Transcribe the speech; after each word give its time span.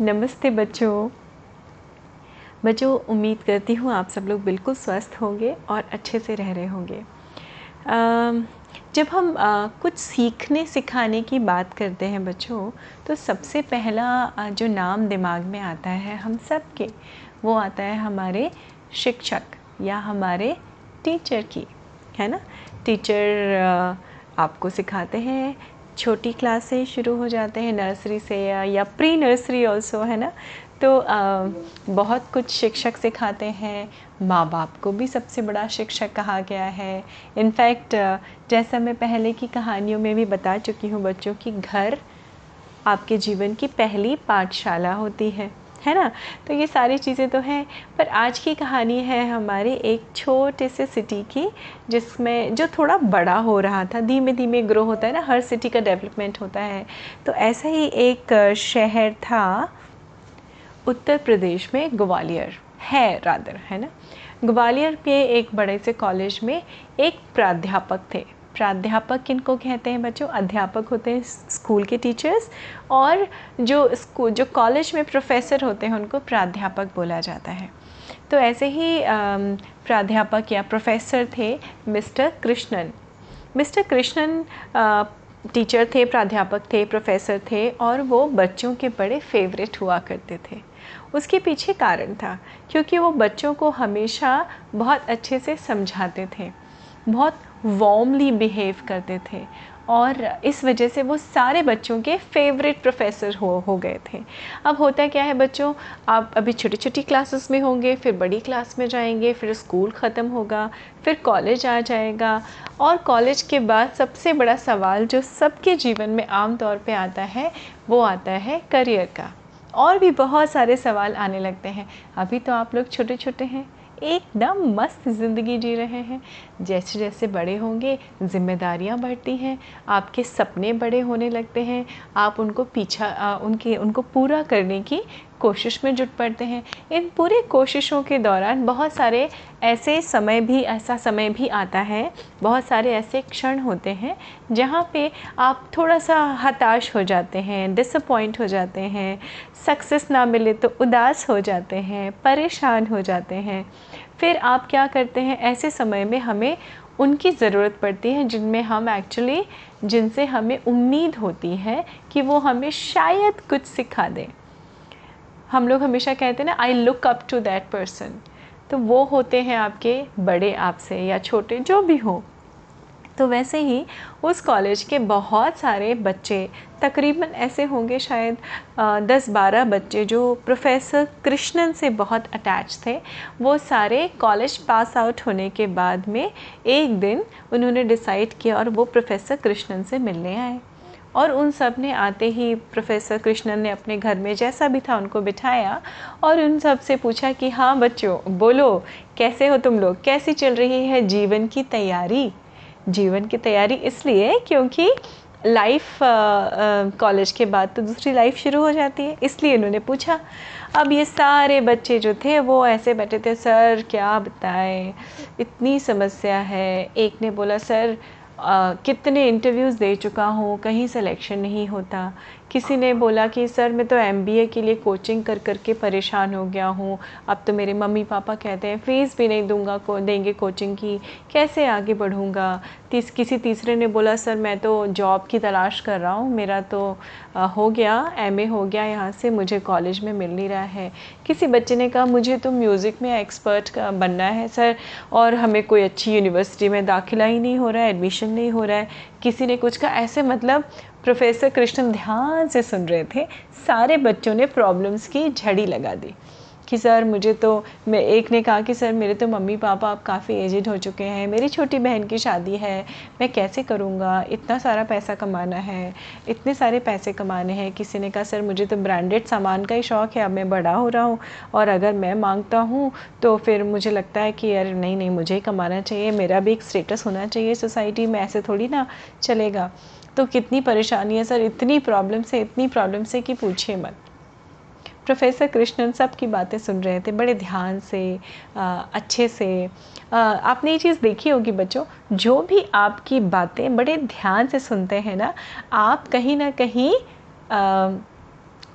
नमस्ते 0.00 0.48
बच्चों। 0.50 1.08
बच्चों, 2.64 2.98
उम्मीद 3.08 3.42
करती 3.42 3.74
हूँ 3.74 3.92
आप 3.92 4.08
सब 4.08 4.26
लोग 4.28 4.42
बिल्कुल 4.44 4.74
स्वस्थ 4.74 5.16
होंगे 5.20 5.54
और 5.70 5.84
अच्छे 5.92 6.18
से 6.18 6.34
रह 6.34 6.52
रहे 6.52 6.66
होंगे। 6.66 7.00
जब 8.94 9.06
हम 9.12 9.34
कुछ 9.82 9.96
सीखने 9.98 10.64
सिखाने 10.66 11.20
की 11.22 11.38
बात 11.38 11.72
करते 11.74 12.06
हैं 12.06 12.24
बच्चों 12.24 12.70
तो 13.06 13.14
सबसे 13.14 13.62
पहला 13.62 14.48
जो 14.50 14.66
नाम 14.66 15.06
दिमाग 15.08 15.44
में 15.44 15.58
आता 15.60 15.90
है 15.90 16.16
हम 16.16 16.36
सब 16.48 16.72
के, 16.76 16.88
वो 17.44 17.54
आता 17.54 17.82
है 17.82 17.96
हमारे 17.98 18.50
शिक्षक 18.94 19.56
या 19.80 19.98
हमारे 20.00 20.56
टीचर 21.04 21.42
की, 21.42 21.66
है 22.18 22.28
ना? 22.28 22.40
टीचर 22.86 24.04
आपको 24.38 24.70
सिखाते 24.70 25.18
हैं 25.18 25.56
छोटी 25.98 26.32
क्लास 26.32 26.64
से 26.64 26.84
शुरू 26.86 27.16
हो 27.16 27.28
जाते 27.28 27.60
हैं 27.60 27.72
नर्सरी 27.72 28.18
से 28.20 28.36
या, 28.46 28.62
या 28.62 28.84
प्री 28.84 29.16
नर्सरी 29.16 29.64
ऑल्सो 29.66 30.02
है 30.02 30.16
ना? 30.16 30.32
तो 30.80 30.98
आ, 30.98 31.48
बहुत 31.88 32.26
कुछ 32.32 32.50
शिक्षक 32.50 32.96
सिखाते 32.96 33.46
हैं। 33.46 33.88
माँ 34.22 34.48
बाप 34.50 34.76
को 34.76 34.92
भी 34.92 35.06
सबसे 35.06 35.42
बड़ा 35.42 35.66
शिक्षक 35.68 36.12
कहा 36.12 36.40
गया 36.40 36.64
है। 36.64 37.04
इनफैक्ट 37.38 37.94
जैसा 38.50 38.78
मैं 38.78 38.94
पहले 38.94 39.32
की 39.32 39.46
कहानियों 39.46 39.98
में 39.98 40.14
भी 40.14 40.24
बता 40.24 40.56
चुकी 40.58 40.88
हूँ 40.88 41.02
बच्चों 41.02 41.34
की 41.34 41.50
घर 41.52 41.98
आपके 42.86 43.18
जीवन 43.18 43.54
की 43.54 43.66
पहली 43.66 44.16
पाठशाला 44.16 44.92
होती 44.94 45.30
है। 45.30 45.50
है 45.86 45.94
ना? 45.94 46.10
तो 46.46 46.54
ये 46.54 46.66
सारी 46.66 46.98
चीज़ें 46.98 47.28
तो 47.28 47.38
हैं, 47.38 47.66
पर 47.98 48.08
आज 48.08 48.38
की 48.38 48.54
कहानी 48.54 48.98
है 48.98 49.28
हमारे 49.28 49.74
एक 49.74 50.04
छोटे 50.16 50.68
से 50.68 50.86
सिटी 50.86 51.22
की, 51.22 51.48
जिसमें 51.90 52.54
जो 52.54 52.66
थोड़ा 52.68 52.96
बड़ा 52.98 53.36
हो 53.38 53.58
रहा 53.60 53.84
था 53.84 54.00
धीमे 54.00 54.32
धीमे 54.32 54.62
ग्रो 54.62 54.84
होता 54.84 55.06
है 55.06 55.12
ना, 55.12 55.20
हर 55.20 55.40
सिटी 55.40 55.68
का 55.68 55.80
डेवलपमेंट 55.80 56.40
होता 56.40 56.60
है। 56.60 56.86
तो 57.26 57.32
ऐसा 57.32 57.68
ही 57.68 57.86
एक 57.86 58.54
शहर 58.56 59.12
था, 59.12 59.72
उत्तर 60.88 61.18
प्रदेश 61.18 61.70
में 61.74 61.88
ग्वालियर, 61.94 62.58
है 62.82 63.18
रादर 63.18 63.56
है 63.56 63.78
ना? 63.78 63.88
ग्वालियर 64.44 64.94
के 64.94 65.22
एक 65.38 65.48
बड़े 65.54 65.78
से 65.78 65.92
कॉलेज 65.92 66.40
में 66.42 66.62
एक 67.00 67.18
प्राध्यापक 67.34 68.00
थे। 68.14 68.24
प्राध्यापक 68.56 69.22
किनको 69.22 69.56
कहते 69.56 69.90
हैं 69.90 70.02
बच्चों? 70.02 70.28
अध्यापक 70.28 70.88
होते 70.88 71.10
हैं 71.10 71.22
स्कूल 71.22 71.84
के 71.84 71.96
टीचर्स 71.98 72.48
और 72.90 73.26
जो 73.60 73.88
स्कूल 73.94 74.30
जो 74.30 74.44
कॉलेज 74.54 74.92
में 74.94 75.04
प्रोफेसर 75.04 75.64
होते 75.64 75.86
हैं 75.86 75.94
उनको 75.94 76.18
प्राध्यापक 76.20 76.94
बोला 76.96 77.20
जाता 77.20 77.52
है। 77.52 77.68
तो 78.30 78.36
ऐसे 78.38 78.66
ही 78.68 79.02
प्राध्यापक 79.86 80.52
या 80.52 80.62
प्रोफेसर 80.62 81.28
थे 81.38 81.58
mister 81.88 82.32
Krishnan. 82.42 82.92
Mister 83.56 83.82
Krishnan 83.82 84.44
teacher 85.54 85.86
थे, 85.94 86.04
प्राध्यापक 86.04 86.62
थे, 86.72 86.84
प्रोफेसर 86.84 87.40
थे 87.50 87.68
और 87.70 88.00
वो 88.02 88.26
बच्चों 88.28 88.74
के 88.74 88.88
बड़े 88.88 89.18
फेवरेट 89.20 89.80
हुआ 89.80 89.98
करते 89.98 90.38
थे। 90.50 90.60
उसके 91.14 91.38
पीछे 91.38 91.72
कारण 91.72 92.14
था, 92.14 92.38
क्योंकि 92.70 92.98
वो 92.98 93.10
बच्चों 93.12 93.52
को 93.54 93.70
हमेशा 93.70 94.48
बहुत 94.74 95.10
अच्छे 95.10 95.38
से 95.38 95.56
समझाते 95.56 96.26
थे। 96.38 96.50
बहुत 97.08 97.38
वॉर्मली 97.66 98.30
बिहेव 98.32 98.76
करते 98.88 99.20
थे 99.32 99.40
और 99.88 100.16
इस 100.44 100.64
वजह 100.64 100.88
से 100.88 101.02
वो 101.02 101.16
सारे 101.16 101.62
बच्चों 101.62 102.00
के 102.02 102.16
फेवरेट 102.16 102.82
प्रोफेसर 102.82 103.34
हो 103.34 103.58
हो 103.66 103.76
गए 103.76 103.98
थे। 104.12 104.18
अब 104.64 104.76
होता 104.76 105.06
क्या 105.08 105.24
है 105.24 105.34
बच्चों, 105.34 105.72
आप 106.08 106.32
अभी 106.36 106.52
छोटी 106.52 106.76
छोटी 106.76 107.02
क्लासेस 107.02 107.50
में 107.50 107.60
होंगे, 107.60 107.94
फिर 107.96 108.12
बड़ी 108.12 108.40
क्लास 108.40 108.78
में 108.78 108.88
जाएँगे, 108.88 109.32
फिर 109.32 109.52
स्कूल 109.52 109.90
ख़त्म 109.90 110.26
होगा, 110.26 110.70
फिर 111.04 111.14
कॉलेज 111.14 111.66
आ 111.66 111.80
जाएगा 111.80 112.42
और 112.80 112.96
कॉलेज 112.96 113.42
के 113.42 113.60
बाद 113.60 113.92
सबसे 113.92 114.32
बड़ा 114.32 114.56
सवाल 114.56 115.06
जो 115.06 115.20
सबके 115.20 115.76
जीवन 115.76 116.10
में 116.10 116.26
आम 116.26 116.56
तौर 116.56 116.76
पे 116.76 116.92
आता 116.92 117.22
है, 117.22 117.52
वो 117.88 118.00
आता 118.00 118.32
है 118.32 118.62
करियर 118.70 119.08
का। 119.16 119.32
और 119.74 119.98
भी 119.98 120.10
बहुत 120.10 120.50
सारे 120.50 120.76
सवाल 120.76 121.14
आने 121.14 121.40
लगते 121.40 121.68
हैं। 121.68 121.88
अभी 122.16 122.38
तो 122.38 122.52
आप 122.52 122.74
लोग 122.74 122.90
छोटे 122.90 123.16
छोटे 123.16 123.44
हैं। 123.44 123.75
एकदम 124.02 124.62
मस्त 124.74 125.08
ज़िंदगी 125.08 125.56
जी 125.58 125.74
रहे 125.74 126.00
हैं। 126.02 126.20
जैसे 126.62 126.98
जैसे 126.98 127.26
बड़े 127.26 127.56
होंगे, 127.56 127.98
ज़िम्मेदारियाँ 128.22 128.98
बढ़ती 128.98 129.36
हैं, 129.36 129.58
आपके 129.88 130.22
सपने 130.22 130.72
बड़े 130.72 131.00
होने 131.00 131.30
लगते 131.30 131.64
हैं, 131.64 131.84
आप 132.16 132.40
उनको 132.40 132.64
पीछा 132.64 133.36
उनके, 133.36 133.76
उनको 133.76 134.02
पूरा 134.04 134.42
करने 134.42 134.80
की 134.82 135.00
कोशिश 135.40 135.80
में 135.84 135.94
जुट 135.94 136.08
पड़ते 136.08 136.44
हैं। 136.44 136.62
इन 136.92 137.10
पूरे 137.16 137.40
कोशिशों 137.42 138.02
के 138.02 138.18
दौरान 138.18 138.64
बहुत 138.66 138.92
सारे 138.92 139.28
ऐसे 139.62 140.00
समय 140.02 140.40
भी, 140.40 140.60
ऐसा 140.60 140.96
समय 140.96 141.28
भी 141.30 141.48
आता 141.48 141.80
है, 141.80 142.10
बहुत 142.42 142.64
सारे 142.64 142.92
ऐसे 142.94 143.20
क्षण 143.20 143.58
होते 143.58 143.90
हैं, 143.90 144.16
जहाँ 144.52 144.88
पे 144.92 145.10
आप 145.38 145.70
थोड़ा 145.76 145.98
सा 145.98 146.16
हताश 146.42 146.94
हो 146.96 147.02
जाते 147.02 147.38
हैं 147.38 147.74
डिसअपॉइंट 147.74 148.40
हो 148.40 148.46
जाते 148.46 148.80
हैं 148.80 149.18
सक्सेस 149.66 150.10
ना 150.10 150.24
मिले 150.26 150.52
तो 150.52 150.72
उदास 150.80 151.28
हो 151.30 151.40
जाते 151.40 151.76
हैं, 151.76 152.10
परेशान 152.24 152.86
हो 152.86 153.00
जाते 153.00 153.34
हैं। 153.34 153.64
फिर 154.20 154.36
आप 154.36 154.66
क्या 154.70 154.86
करते 154.86 155.20
हैं? 155.20 155.38
ऐसे 155.38 155.70
समय 155.70 156.04
में 156.04 156.18
हमें 156.18 156.56
उनकी 156.98 157.30
ज़रूरत 157.30 157.76
पड़ती 157.82 158.12
है, 158.12 158.24
जिनमें 158.24 158.62
हम 158.62 158.88
एक्चुअली 158.88 159.42
जिनसे 159.84 160.24
हमें 160.24 160.58
उम्मीद 160.66 161.16
होती 161.16 161.56
है 161.56 161.84
कि 162.12 162.22
वो 162.22 162.38
हमें 162.38 162.70
शायद 162.70 163.40
कुछ 163.40 163.62
सिखा 163.62 164.08
दें। 164.08 164.26
हम 165.50 165.68
लोग 165.68 165.82
हमेशा 165.82 166.14
कहते 166.14 166.42
हैं 166.42 166.44
ना 166.44 166.56
I 166.60 166.72
look 166.74 167.06
up 167.06 167.26
to 167.30 167.40
that 167.40 167.70
person 167.72 168.20
तो 168.70 168.78
वो 168.78 169.02
होते 169.04 169.40
हैं 169.42 169.56
आपके 169.56 170.02
बड़े 170.20 170.52
आपसे 170.54 170.98
या 170.98 171.18
छोटे, 171.18 171.58
जो 171.58 171.82
भी 171.82 171.96
हो। 171.96 172.22
तो 173.18 173.26
वैसे 173.26 173.58
ही 173.58 173.84
उस 174.24 174.40
कॉलेज 174.40 174.82
के 174.82 174.98
बहुत 175.00 175.58
सारे 175.58 175.94
बच्चे, 175.96 176.48
तकरीबन 176.82 177.26
ऐसे 177.36 177.64
होंगे 177.64 177.98
शायद 177.98 178.36
दस 179.06 179.28
बारह 179.30 179.64
बच्चे 179.64 180.04
जो 180.04 180.34
प्रोफेसर 180.46 181.06
कृष्णन 181.24 181.72
से 181.72 181.90
बहुत 181.92 182.26
अटैच 182.34 182.78
थे, 182.86 182.98
वो 183.40 183.56
सारे 183.58 184.06
कॉलेज 184.20 184.56
पास 184.58 184.96
आउट 184.96 185.20
होने 185.26 185.48
के 185.50 185.66
बाद 185.66 186.08
में 186.08 186.30
एक 186.66 186.98
दिन 187.00 187.24
उन्होंने 187.52 187.84
डिसाइड 187.84 188.34
किया 188.40 188.56
और 188.56 188.68
वो 188.68 188.84
प्रोफेसर 188.86 189.36
कृष्णन 189.36 189.82
से 189.82 189.98
मिलने 189.98 190.36
आए। 190.36 190.58
और 191.16 191.30
उन 191.32 191.50
सबने 191.50 191.92
आते 191.94 192.28
ही 192.28 192.54
प्रोफेसर 192.54 193.18
कृष्णन 193.18 193.58
ने 193.58 193.70
अपने 193.70 193.96
घर 193.98 194.18
में 194.18 194.34
जैसा 194.36 194.68
भी 194.68 194.80
था 194.80 194.96
उनको 194.96 195.20
बिठाया 195.20 195.80
और 196.24 196.40
उन 196.40 196.58
सबसे 196.58 196.96
पूछा 196.96 197.32
कि 197.32 197.50
हाँ 197.50 197.78
बच्चों, 197.78 198.18
बोलो, 198.38 198.82
कैसे 199.16 199.46
हो 199.48 199.56
तुम 199.58 199.78
लोग? 199.80 200.02
कैसी 200.04 200.32
चल 200.32 200.54
रही 200.54 200.86
है 200.86 201.00
जीवन 201.06 201.46
की 201.46 201.62
तैयारी? 201.64 202.32
जीवन 202.88 203.24
की 203.24 203.36
तैयारी 203.38 203.74
इसलिए 203.74 204.38
क्योंकि 204.48 204.90
लाइफ 205.46 205.98
कॉलेज 207.00 207.30
के 207.32 207.44
बाद 207.46 207.70
तो 207.76 207.82
दूसरी 207.82 208.12
लाइफ 208.12 208.36
शुरू 208.36 208.60
हो 208.60 208.70
जाती 208.72 209.02
है, 209.02 209.16
इसलिए 209.22 209.56
उन्होंने 209.56 209.78
पूछा। 209.80 210.18
अब 210.76 210.92
ये 210.92 211.04
सारे 211.04 211.60
बच्चे 211.60 211.98
जो 211.98 212.14
थे, 212.14 212.38
वो 212.40 212.66
ऐसे 212.66 212.94
बैठे 212.94 213.18
थे, 213.18 213.34
सर, 213.34 213.84
क्या 213.90 214.18
बताएँ? 214.18 214.94
इतनी 215.40 215.78
समस्या 215.80 216.38
है। 216.38 216.90
एक 216.96 217.22
ने 217.22 217.30
बोला, 217.30 217.58
सर 217.58 217.96
कितने 218.38 219.26
इंटरव्यूज़ 219.28 219.78
दे 219.78 219.94
चुका 219.96 220.24
हूँ 220.26 220.58
कहीं 220.58 220.86
सिलेक्शन 220.86 221.38
नहीं 221.38 221.66
होता 221.68 222.12
किसी 222.50 222.76
ने 222.76 222.92
बोला 222.94 223.26
कि 223.26 223.46
सर 223.48 223.72
मैं 223.72 223.86
तो 223.86 223.96
एमबीए 223.96 224.46
के 224.46 224.62
लिए 224.62 224.74
कोचिंग 224.74 225.22
कर 225.24 225.38
कर 225.38 225.56
के 225.56 225.72
परेशान 225.72 226.34
हो 226.34 226.44
गया 226.44 226.66
हूँ। 226.66 226.98
अब 227.28 227.42
तो 227.46 227.52
मेरे 227.52 227.72
मम्मी 227.74 228.04
पापा 228.04 228.34
कहते 228.34 228.68
हैं 228.68 228.78
फ़ीस 228.78 229.16
भी 229.18 229.28
नहीं 229.28 229.46
दूँगा 229.48 229.76
को 229.78 229.98
देंगे 230.00 230.32
कोचिंग 230.32 230.76
की। 230.76 230.96
कैसे 231.32 231.66
आगे 231.66 231.94
बढ़ूँगा? 231.94 232.60
तीस 232.90 233.10
किसी 233.10 233.38
तीसरे 233.38 233.74
ने 233.76 233.86
बोला 233.86 234.14
सर 234.16 234.36
मैं 234.36 234.58
तो 234.58 234.86
जॉब 234.86 235.26
की 235.30 235.38
तलाश 235.38 235.80
कर 235.80 236.00
रहा 236.00 236.12
हूँ। 236.12 236.30
मेरा 236.34 236.60
तो 236.62 236.96
आ, 237.36 237.46
हो 237.46 237.68
गया 237.70 238.12
एमए 238.18 238.44
हो 238.46 238.64
गया 238.64 238.84
यहाँ 238.84 239.10
से 239.12 239.30
मुझे 239.30 239.58
कॉलेज 239.60 240.00
में 240.04 240.12
मिल 240.12 240.30
नहीं 240.30 240.48
रहा 240.48 240.62
है। 240.62 240.90
किसी 241.26 241.46
बच्चे 241.46 241.76
ने 241.76 241.88
कहा 241.88 242.06
मुझे 242.06 242.36
तो 242.36 242.50
म्यूज़िक 242.52 243.02
में 243.02 243.12
एक्सपर्ट 243.20 243.78
बनना 243.78 244.28
है 244.28 244.48
सर 244.48 244.76
और 245.12 245.34
हमें 245.34 245.62
कोई 245.62 245.82
अच्छी 245.82 246.14
यूनिवर्सिटी 246.14 246.68
में 246.68 246.84
दाखिला 246.86 247.24
ही 247.24 247.38
नहीं 247.38 247.58
हो 247.58 247.70
रहा 247.70 247.82
है 247.82 247.90
एडमिशन 247.90 248.30
नहीं 248.30 248.50
हो 248.50 248.64
रहा 248.64 248.76
है। 248.76 249.14
किसी 249.22 249.46
ने 249.46 249.56
कुछ 249.56 249.76
कहा 249.76 249.90
ऐसे 249.96 250.22
मतलब 250.22 250.64
प्रोफेसर 251.06 251.48
कृष्णन 251.48 251.92
ध्यान 251.92 252.48
से 252.48 252.62
सुन 252.62 252.86
रहे 252.86 253.04
थे। 253.04 253.24
सारे 253.66 253.96
बच्चों 253.96 254.34
ने 254.34 254.46
प्रॉब्लम्स 254.46 255.06
की 255.08 255.28
झड़ी 255.30 255.66
लगा 255.66 255.94
दी 255.94 256.14
कि, 256.68 256.78
सर, 256.78 257.04
मुझे 257.04 257.32
तो 257.32 257.64
मैं, 257.88 258.00
एक 258.00 258.32
ने 258.32 258.42
कहा 258.42 258.60
कि, 258.60 258.74
सर, 258.74 258.92
मेरे 258.92 259.14
तो 259.14 259.28
मम्मी 259.28 259.56
पापा 259.56 259.90
अब 259.90 260.02
काफ़ी 260.06 260.34
एजिड 260.34 260.68
हो 260.68 260.76
चुके 260.76 261.04
हैं। 261.04 261.26
मेरी 261.26 261.48
छोटी 261.48 261.78
बहन 261.78 262.04
की 262.04 262.18
शादी 262.18 262.56
है। 262.56 262.86
मैं 263.20 263.32
कैसे 263.32 263.62
करूँगा? 263.62 264.24
इतना 264.30 264.58
सारा 264.58 264.84
पैसा 264.84 265.14
कमाना 265.14 265.56
है। 265.56 265.94
इतने 266.28 266.54
सारे 266.54 266.80
पैसे 266.80 267.12
कमाने 267.12 267.52
हैं। 267.52 267.72
किसी 267.72 267.98
ने 267.98 268.10
कहा, 268.10 268.22
सर, 268.22 268.42
मुझे 268.42 268.66
तो 268.66 268.76
ब्रांडेड 268.76 269.26
सामान 269.26 269.64
का 269.64 269.74
ही 269.74 269.82
शौक़ 269.82 270.18
है। 270.18 270.24
अब 270.24 270.30
मैं 270.30 270.48
बड़ा 270.50 270.74
हो 270.74 270.88
रहा 270.88 271.02
हूँ 271.02 271.18
और 271.54 271.68
अगर 271.68 271.92
मैं 271.92 272.14
माँगता 272.14 272.58
हूँ 272.58 272.90
तो 273.22 273.36
फिर 273.36 273.62
मुझे 273.64 273.90
लगता 273.90 274.20
है 274.20 274.32
कि 274.32 274.48
यार 274.48 274.66
नहीं 274.66 274.96
नहीं, 274.96 275.10
मुझे 275.10 275.34
ही 275.34 275.40
कमाना 275.40 275.80
चाहिए। 275.80 276.10
मेरा 276.10 276.40
भी 276.40 276.52
एक 276.52 276.62
स्टेटस 276.62 277.06
होना 277.06 277.26
चाहिए 277.26 277.54
सोसाइटी 277.54 278.06
में। 278.06 278.20
ऐसे 278.20 278.42
थोड़ी 278.42 278.68
ना 278.68 278.86
चलेगा। 279.22 279.70
तो 280.16 280.24
कितनी 280.26 280.60
परेशानी 280.60 281.16
है 281.16 281.24
सर? 281.24 281.40
इतनी 281.40 281.78
प्रॉब्लम 281.78 282.22
से 282.22 282.40
इतनी 282.40 282.66
प्रॉब्लम 282.68 283.04
से 283.04 283.20
कि 283.20 283.34
पूछिए 283.34 283.76
मत। 283.76 283.96
प्रोफेसर 285.06 285.46
कृष्णन 285.46 285.92
सब 285.92 286.14
की 286.14 286.26
बातें 286.26 286.58
सुन 286.58 286.82
रहे 286.82 287.00
थे 287.00 287.12
बड़े 287.12 287.34
ध्यान 287.34 287.78
से 287.80 288.18
आ, 288.56 288.78
अच्छे 288.94 289.28
से। 289.28 289.68
आ, 290.12 290.18
आपने 290.18 290.72
ये 290.72 290.78
चीज़ 290.78 291.00
देखी 291.02 291.30
होगी 291.30 291.52
बच्चों 291.52 291.84
जो 292.12 292.40
भी 292.42 292.64
आपकी 292.74 293.20
बातें 293.20 293.76
बड़े 293.76 293.96
ध्यान 293.96 294.46
से 294.46 294.58
सुनते 294.58 294.96
हैं 295.00 295.16
ना 295.16 295.32
आप 295.72 296.08
कहीं 296.08 296.36
ना 296.36 296.50
कहीं 296.50 296.92
आ, 297.52 297.88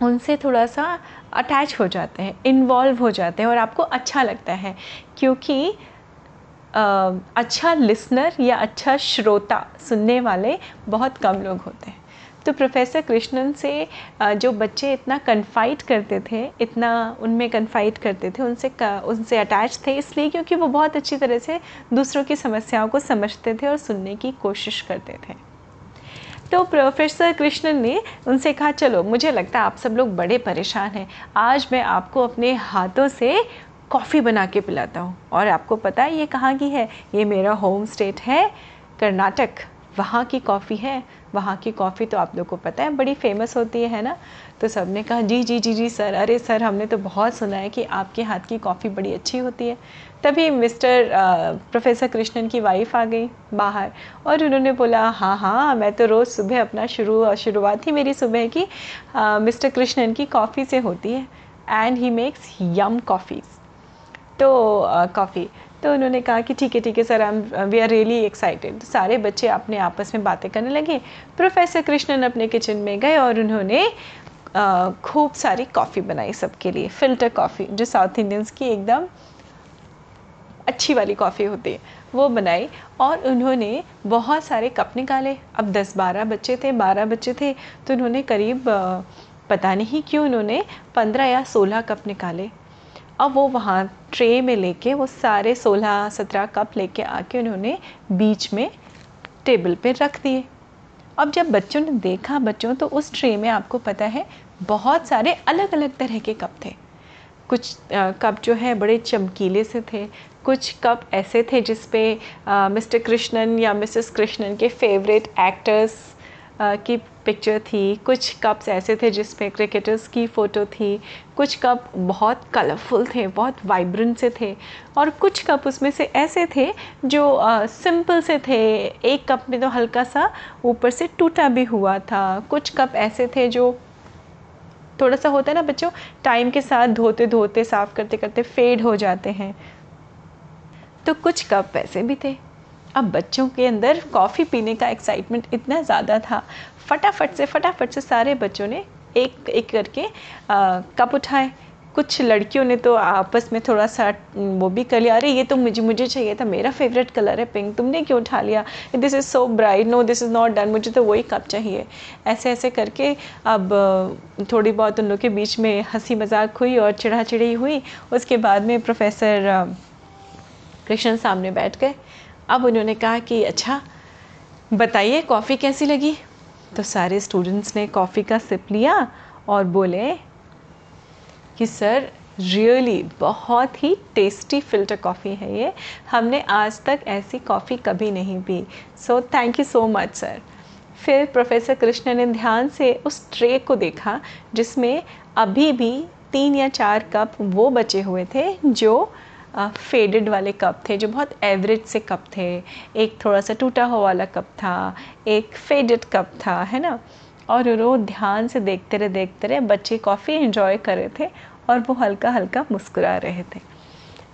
उनसे 0.01 0.37
थोड़ा 0.37 0.65
सा 0.65 0.99
अटैच 1.33 1.75
हो 1.79 1.87
जाते 1.87 2.23
हैं 2.23 2.39
इन्वॉल्व 2.45 2.97
हो 2.97 3.11
जाते 3.11 3.43
हैं 3.43 3.49
और 3.49 3.57
आपको 3.57 3.83
अच्छा 3.83 4.23
लगता 4.23 4.53
है 4.53 4.75
क्योंकि 5.17 5.73
अच्छा 6.73 7.73
लिसनर 7.73 8.35
या 8.39 8.57
अच्छा 8.57 8.95
श्रोता 8.97 9.65
सुनने 9.89 10.19
वाले 10.21 10.57
बहुत 10.89 11.17
कम 11.17 11.41
लोग 11.43 11.57
होते 11.57 11.89
हैं। 11.89 11.99
तो 12.45 12.53
प्रोफेसर 12.53 13.01
कृष्णन 13.01 13.51
से 13.53 13.87
जो 14.21 14.51
बच्चे 14.51 14.93
इतना 14.93 15.17
कन्फाइट 15.17 15.81
करते 15.81 16.19
थे, 16.31 16.43
इतना 16.61 17.17
उनमें 17.21 17.49
कन्फाइट 17.49 17.97
करते 17.97 18.31
थे, 18.31 18.43
उनसे 18.43 18.71
उनसे 19.05 19.37
अटैच 19.37 19.79
थे, 19.87 19.95
इसलिए 19.97 20.29
क्योंकि 20.29 20.55
वो 20.55 20.67
बहुत 20.67 20.95
अच्छी 20.95 21.17
तरह 21.17 21.39
से 21.39 21.59
दूसरों 21.93 22.23
की 22.23 22.35
समस्याओं 22.35 22.87
को 22.87 22.99
समझते 22.99 23.53
थे 23.53 23.67
और 23.67 23.77
सुनने 23.77 24.15
की 24.15 24.31
कोशिश 24.41 24.81
करते 24.81 25.17
थे। 25.27 25.35
तो 26.51 26.63
प्रोफेसर 26.63 27.33
कृष्णन 27.33 27.75
ने 27.75 28.01
उनसे 28.27 28.53
कहा, 28.53 28.71
चलो, 28.71 29.03
मुझे 29.03 29.31
लगता 29.31 29.59
है 29.59 29.65
आप 29.65 29.77
सब 29.77 29.97
लोग 29.97 30.15
बड़े 30.15 30.37
परेशान 30.37 30.89
हैं। 30.89 31.07
आज 31.37 31.67
मैं 31.71 31.81
आपको 31.81 32.23
अपने 32.23 32.53
हाथों 32.53 33.07
से 33.07 33.43
कॉफ़ी 33.91 34.21
बना 34.21 34.45
के 34.45 34.61
पिलाता 34.61 34.99
हूँ। 34.99 35.15
और 35.31 35.47
आपको 35.47 35.75
पता 35.75 36.03
है 36.03 36.15
ये 36.15 36.25
कहाँ 36.25 36.55
की 36.57 36.69
है? 36.69 36.87
ये 37.15 37.25
मेरा 37.25 37.51
होम 37.53 37.85
स्टेट 37.85 38.19
है, 38.19 38.49
कर्नाटक। 38.99 39.49
वहाँ 39.99 40.23
की 40.25 40.39
कॉफ़ी 40.39 40.75
है। 40.75 41.01
वहाँ 41.35 41.55
की 41.57 41.71
कॉफ़ी 41.71 42.05
तो 42.05 42.17
आप 42.17 42.35
लोग 42.35 42.47
को 42.47 42.55
पता 42.57 42.83
है, 42.83 42.89
बड़ी 42.89 43.13
फ़ेमस 43.13 43.55
होती 43.57 43.81
है 43.83 44.01
ना? 44.01 44.15
तो 44.61 44.67
सबने 44.67 45.03
कहा, 45.03 45.21
जी 45.21 45.43
जी 45.43 45.59
जी 45.59 45.73
जी, 45.73 45.89
सर। 45.89 46.13
अरे, 46.13 46.37
सर, 46.39 46.63
हमने 46.63 46.85
तो 46.85 46.97
बहुत 46.97 47.33
सुना 47.33 47.57
है 47.57 47.69
कि 47.69 47.83
आपके 47.83 48.23
हाथ 48.23 48.39
की 48.39 48.57
कॉफ़ी 48.57 48.89
बड़ी 48.89 49.13
अच्छी 49.13 49.37
होती 49.37 49.67
है। 49.67 49.77
तभी 50.23 50.49
मिस्टर 50.49 51.09
प्रोफेसर 51.71 52.07
कृष्णन 52.07 52.47
की 52.47 52.59
वाइफ 52.59 52.95
आ 52.95 53.03
गई 53.05 53.29
बाहर 53.53 53.91
और 54.27 54.43
उन्होंने 54.43 54.71
बोला 54.71 55.09
हाँ 55.09 55.37
हाँ 55.37 55.75
मैं 55.75 55.91
तो 55.93 56.05
रोज़ 56.05 56.29
सुबह 56.29 56.61
अपना 56.61 56.85
शुरू, 56.87 57.35
शुरुआत 57.35 57.87
ही 57.87 57.91
मेरी 57.91 58.13
सुबह 58.13 58.47
की 58.47 58.67
मिस्टर 59.45 59.69
कृष्णन 59.69 60.13
की 60.13 60.25
कॉफ़ी 60.27 60.65
से 60.65 60.77
होती 60.79 61.13
है। 61.13 61.27
And 61.69 61.97
he 61.97 62.09
makes 62.09 62.57
yum 62.61 62.99
coffees 62.99 63.59
तो 64.41 64.49
कॉफ़ी 65.15 65.47
तो 65.83 65.93
उन्होंने 65.93 66.21
कहा 66.21 66.41
कि 66.41 66.53
ठीक 66.53 66.75
है 66.75 66.81
ठीक 66.81 66.97
है 66.97 67.03
sir 67.03 67.21
I 67.21 67.65
we 67.65 67.79
are 67.79 67.89
really 67.89 68.17
excited 68.25 68.83
सारे 68.83 69.17
बच्चे 69.19 69.47
अपने 69.49 69.77
आपस 69.79 70.13
में 70.15 70.23
बातें 70.23 70.49
करने 70.51 70.69
लगे। 70.69 70.99
प्रोफेसर 71.37 71.81
कृष्णन 71.81 72.23
अपने 72.23 72.47
किचन 72.47 72.77
में 72.79 72.99
गए 72.99 73.17
और 73.17 73.39
उन्होंने 73.39 73.85
खूब 75.03 75.33
सारी 75.35 75.65
कॉफ़ी 75.75 76.01
बनाई 76.03 76.33
सबके 76.33 76.71
लिए। 76.71 76.87
फ़िल्टर 76.89 77.29
कॉफ़ी 77.31 77.67
जो 77.71 77.85
साउथ 77.85 78.19
इंडियंस 78.19 78.51
की 78.51 78.65
एकदम 78.67 79.07
अच्छी 80.67 80.93
वाली 80.93 81.13
कॉफ़ी 81.15 81.45
होती 81.45 81.71
है, 81.71 81.79
वो 82.15 82.27
बनाई 82.29 82.69
और 83.01 83.23
उन्होंने 83.27 83.83
बहुत 84.07 84.43
सारे 84.43 84.69
कप 84.71 84.93
निकाले। 84.95 85.35
अब 85.55 85.71
10-12 85.73 86.23
बच्चे 86.25 86.57
थे 86.63 86.71
12 86.73 87.05
बच्चे 87.05 87.33
थे 87.41 87.53
तो 87.87 87.93
उन्होंने 87.93 88.21
करीब 88.23 88.63
पता 89.49 89.73
नहीं 89.75 90.01
क्यों 90.09 90.25
उन्होंने 90.25 90.63
15 90.95 91.25
या 91.25 91.43
16 91.45 91.81
कप 91.83 92.07
निकाले। 92.07 92.49
अब 93.21 93.33
वो 93.33 93.47
वहाँ 93.47 93.83
ट्रे 94.13 94.41
में 94.41 94.55
लेके, 94.55 94.93
वो 94.93 95.05
सारे 95.07 95.53
सोलह 95.55 96.07
सत्रह 96.09 96.45
कप 96.45 96.77
लेके 96.77 97.01
आके 97.03 97.39
उन्होंने 97.39 97.77
बीच 98.11 98.53
में 98.53 98.69
टेबल 99.45 99.75
पे 99.75 99.91
रख 99.91 100.21
दिए। 100.23 100.43
अब 101.17 101.31
जब 101.31 101.49
बच्चों 101.51 101.79
ने 101.81 101.91
देखा, 101.91 102.39
बच्चों 102.39 102.73
तो 102.75 102.87
उस 102.87 103.11
ट्रे 103.13 103.35
में 103.37 103.47
आपको 103.49 103.77
पता 103.79 104.05
है, 104.05 104.25
बहुत 104.63 105.07
सारे 105.07 105.33
अलग 105.47 105.73
अलग 105.73 105.95
तरह 105.97 106.19
के 106.19 106.33
कप 106.33 106.55
थे। 106.65 106.73
कुछ 107.49 107.75
कप 107.93 108.41
जो 108.43 108.53
है, 108.53 108.73
बड़े 108.75 108.97
चमकीले 108.97 109.63
से 109.63 109.81
थे, 109.93 110.05
कुछ 110.45 110.75
कप 110.83 111.01
ऐसे 111.13 111.43
थे 111.51 111.61
जिस 111.61 111.85
पे 111.85 112.03
मिस्टर 112.47 112.99
कृष्णन 112.99 113.57
या 113.59 113.73
मिसेस 113.73 114.09
कृष्णन 114.09 114.55
के 114.55 114.67
फेवरेट 114.69 115.27
एक्टर्स 115.39 116.10
की 116.59 116.97
पिक्चर 117.25 117.59
थी, 117.61 117.95
कुछ 117.95 118.35
कप्स 118.43 118.67
ऐसे 118.69 118.95
थे 118.95 119.09
जिस 119.11 119.33
पे 119.33 119.49
क्रिकेटर्स 119.49 120.07
की 120.07 120.25
फ़ोटो 120.27 120.65
थी, 120.65 120.99
कुछ 121.37 121.55
कप 121.55 121.91
बहुत 121.95 122.41
कलरफुल 122.53 123.05
थे, 123.05 123.25
बहुत 123.27 123.65
वाइब्रेंट 123.65 124.17
से 124.17 124.31
थे 124.41 124.55
और 124.97 125.09
कुछ 125.09 125.43
कप 125.45 125.67
उसमें 125.67 125.89
से 125.91 126.03
ऐसे 126.15 126.45
थे 126.55 126.71
जो 127.05 127.39
सिंपल 127.67 128.21
से 128.21 128.37
थे। 128.47 128.61
एक 129.05 129.25
कप 129.29 129.45
में 129.49 129.59
तो 129.61 129.69
हल्का 129.69 130.03
सा 130.03 130.29
ऊपर 130.65 130.89
से 130.89 131.07
टूटा 131.17 131.47
भी 131.49 131.63
हुआ 131.63 131.97
था। 132.01 132.39
कुछ 132.49 132.69
कप 132.77 132.95
ऐसे 132.95 133.27
थे 133.35 133.47
जो 133.47 133.71
थोड़ा 135.01 135.17
सा 135.17 135.29
होता 135.29 135.51
है 135.51 135.55
ना 135.55 135.61
बच्चों 135.63 135.89
टाइम 136.23 136.49
के 136.51 136.61
साथ 136.61 136.87
धोते 136.87 137.27
धोते, 137.27 137.63
साफ़ 137.63 137.93
करते 137.95 138.17
करते 138.17 138.41
फेड 138.43 138.81
हो 138.81 138.95
जाते 138.95 139.29
हैं। 139.31 139.55
तो 141.05 141.13
कुछ 141.13 141.47
कप 141.49 141.77
ऐसे 141.77 142.03
भी 142.03 142.17
थे। 142.23 142.35
अब 142.95 143.11
बच्चों 143.11 143.47
के 143.49 143.65
अंदर 143.67 143.99
कॉफ़ी 144.13 144.43
पीने 144.43 144.75
का 144.75 144.89
एक्साइटमेंट 144.89 145.47
इतना 145.53 145.81
ज़्यादा 145.81 146.19
था। 146.19 146.43
फटाफट 146.87 147.33
से 147.35 147.45
फटाफट 147.45 147.91
से 147.91 148.01
सारे 148.01 148.35
बच्चों 148.35 148.67
ने 148.67 148.83
एक 149.17 149.49
एक 149.49 149.69
करके 149.69 150.05
आ, 150.49 150.79
कप 150.97 151.13
उठाए। 151.15 151.51
कुछ 151.95 152.21
लड़कियों 152.21 152.63
ने 152.63 152.75
तो 152.77 152.93
आपस 152.95 153.49
में 153.53 153.59
थोड़ा 153.61 153.85
सा 153.87 154.07
वो 154.35 154.69
भी 154.69 154.83
कर 154.83 155.01
लिया। 155.01 155.15
अरे 155.15 155.29
ये 155.29 155.43
तो 155.43 155.55
मुझे 155.55 155.81
मुझे 155.81 156.05
चाहिए 156.07 156.35
था। 156.35 156.45
मेरा 156.45 156.71
फेवरेट 156.71 157.09
कलर 157.11 157.39
है 157.39 157.45
पिंक 157.45 157.75
तुमने 157.77 158.01
क्यों 158.01 158.19
उठा 158.21 158.41
लिया? 158.41 158.63
This 158.95 159.13
is 159.13 159.25
so 159.25 159.45
bright 159.47 159.87
no 159.87 160.01
this 160.03 160.21
is 160.23 160.31
not 160.31 160.51
done 160.51 160.69
मुझे 160.69 160.91
तो 160.91 161.03
वही 161.03 161.23
कप 161.23 161.47
चाहिए। 161.47 161.85
ऐसे 162.27 162.51
ऐसे 162.51 162.69
करके 162.69 163.15
अब 163.45 163.73
थोड़ी 164.51 164.71
बहुत 164.71 164.99
उन 164.99 165.09
लोग 165.09 165.19
के 165.19 165.29
बीच 165.29 165.57
में 165.59 165.85
हँसी 165.93 166.15
मज़ाक 166.15 166.57
हुई 166.57 166.77
और 166.77 166.91
चिड़ा 166.93 167.21
चिड़ी 167.23 167.51
हुई। 167.53 167.81
उसके 168.13 168.37
बाद 168.37 168.65
में 168.65 168.79
प्रोफेसर 168.81 169.75
कृष्ण 170.87 171.15
सामने 171.17 171.51
बैठ 171.51 171.77
गए। 171.79 171.93
अब 172.51 172.65
उन्होंने 172.65 172.93
कहा 172.95 173.19
कि 173.19 173.43
अच्छा 173.43 173.81
बताइए, 174.73 175.21
कॉफ़ी 175.21 175.55
कैसी 175.57 175.85
लगी? 175.85 176.15
तो 176.75 176.83
सारे 176.83 177.19
स्टूडेंट्स 177.19 177.75
ने 177.75 177.85
कॉफ़ी 177.87 178.23
का 178.23 178.37
सिप 178.39 178.71
लिया 178.71 178.95
और 179.47 179.63
बोले 179.63 180.11
कि, 181.57 181.65
सर 181.65 182.11
रियली 182.39 183.01
बहुत 183.19 183.83
ही 183.83 183.95
टेस्टी 184.15 184.59
फ़िल्टर 184.61 184.95
कॉफ़ी 184.95 185.35
है 185.35 185.53
ये। 185.57 185.71
हमने 186.11 186.41
आज 186.49 186.81
तक 186.85 186.99
ऐसी 187.07 187.39
कॉफ़ी 187.39 187.77
कभी 187.77 188.11
नहीं 188.11 188.41
P. 188.41 188.63
So 188.97 189.21
thank 189.33 189.59
you 189.59 189.65
so 189.65 189.87
much 189.87 190.15
sir 190.15 190.41
फिर 190.99 191.25
प्रोफेसर 191.25 191.75
कृष्ण 191.75 192.13
ने 192.13 192.25
ध्यान 192.25 192.69
से 192.69 192.93
उस 193.05 193.27
ट्रे 193.31 193.57
को 193.59 193.75
देखा, 193.75 194.19
जिसमें 194.53 195.03
अभी 195.37 195.71
भी 195.71 195.93
तीन 196.31 196.55
या 196.55 196.67
चार 196.69 197.09
कप 197.13 197.33
वो 197.41 197.69
बचे 197.69 198.01
हुए 198.01 198.25
थे, 198.35 198.53
जो 198.65 199.13
फेडेड 199.57 200.29
वाले 200.29 200.51
कप 200.51 200.83
थे, 200.89 200.97
जो 200.97 201.07
बहुत 201.07 201.29
एवरेज 201.43 201.83
से 201.85 201.99
कप 201.99 202.23
थे। 202.37 202.63
एक 202.95 203.17
थोड़ा 203.25 203.41
सा 203.41 203.53
टूटा 203.53 203.85
हुआ 203.85 203.99
वाला 203.99 204.25
कप 204.25 204.43
था, 204.43 204.95
एक 205.27 205.55
फेडेड 205.55 206.05
कप 206.05 206.31
था, 206.47 206.61
है 206.63 206.79
ना? 206.79 206.99
और 207.49 207.69
वो 207.81 207.97
ध्यान 207.97 208.47
से 208.47 208.59
देखते 208.59 208.97
रहे 208.97 209.09
देखते 209.09 209.47
रहे, 209.47 209.59
बच्चे 209.59 209.97
कॉफ़ी 209.97 210.35
इन्जॉय 210.35 210.77
कर 210.77 210.97
रहे 210.97 211.09
थे 211.19 211.29
और 211.69 211.79
वो 211.79 211.93
हल्का 211.93 212.29
हल्का 212.29 212.65
मुस्कुरा 212.71 213.17
रहे 213.17 213.43
थे। 213.43 213.59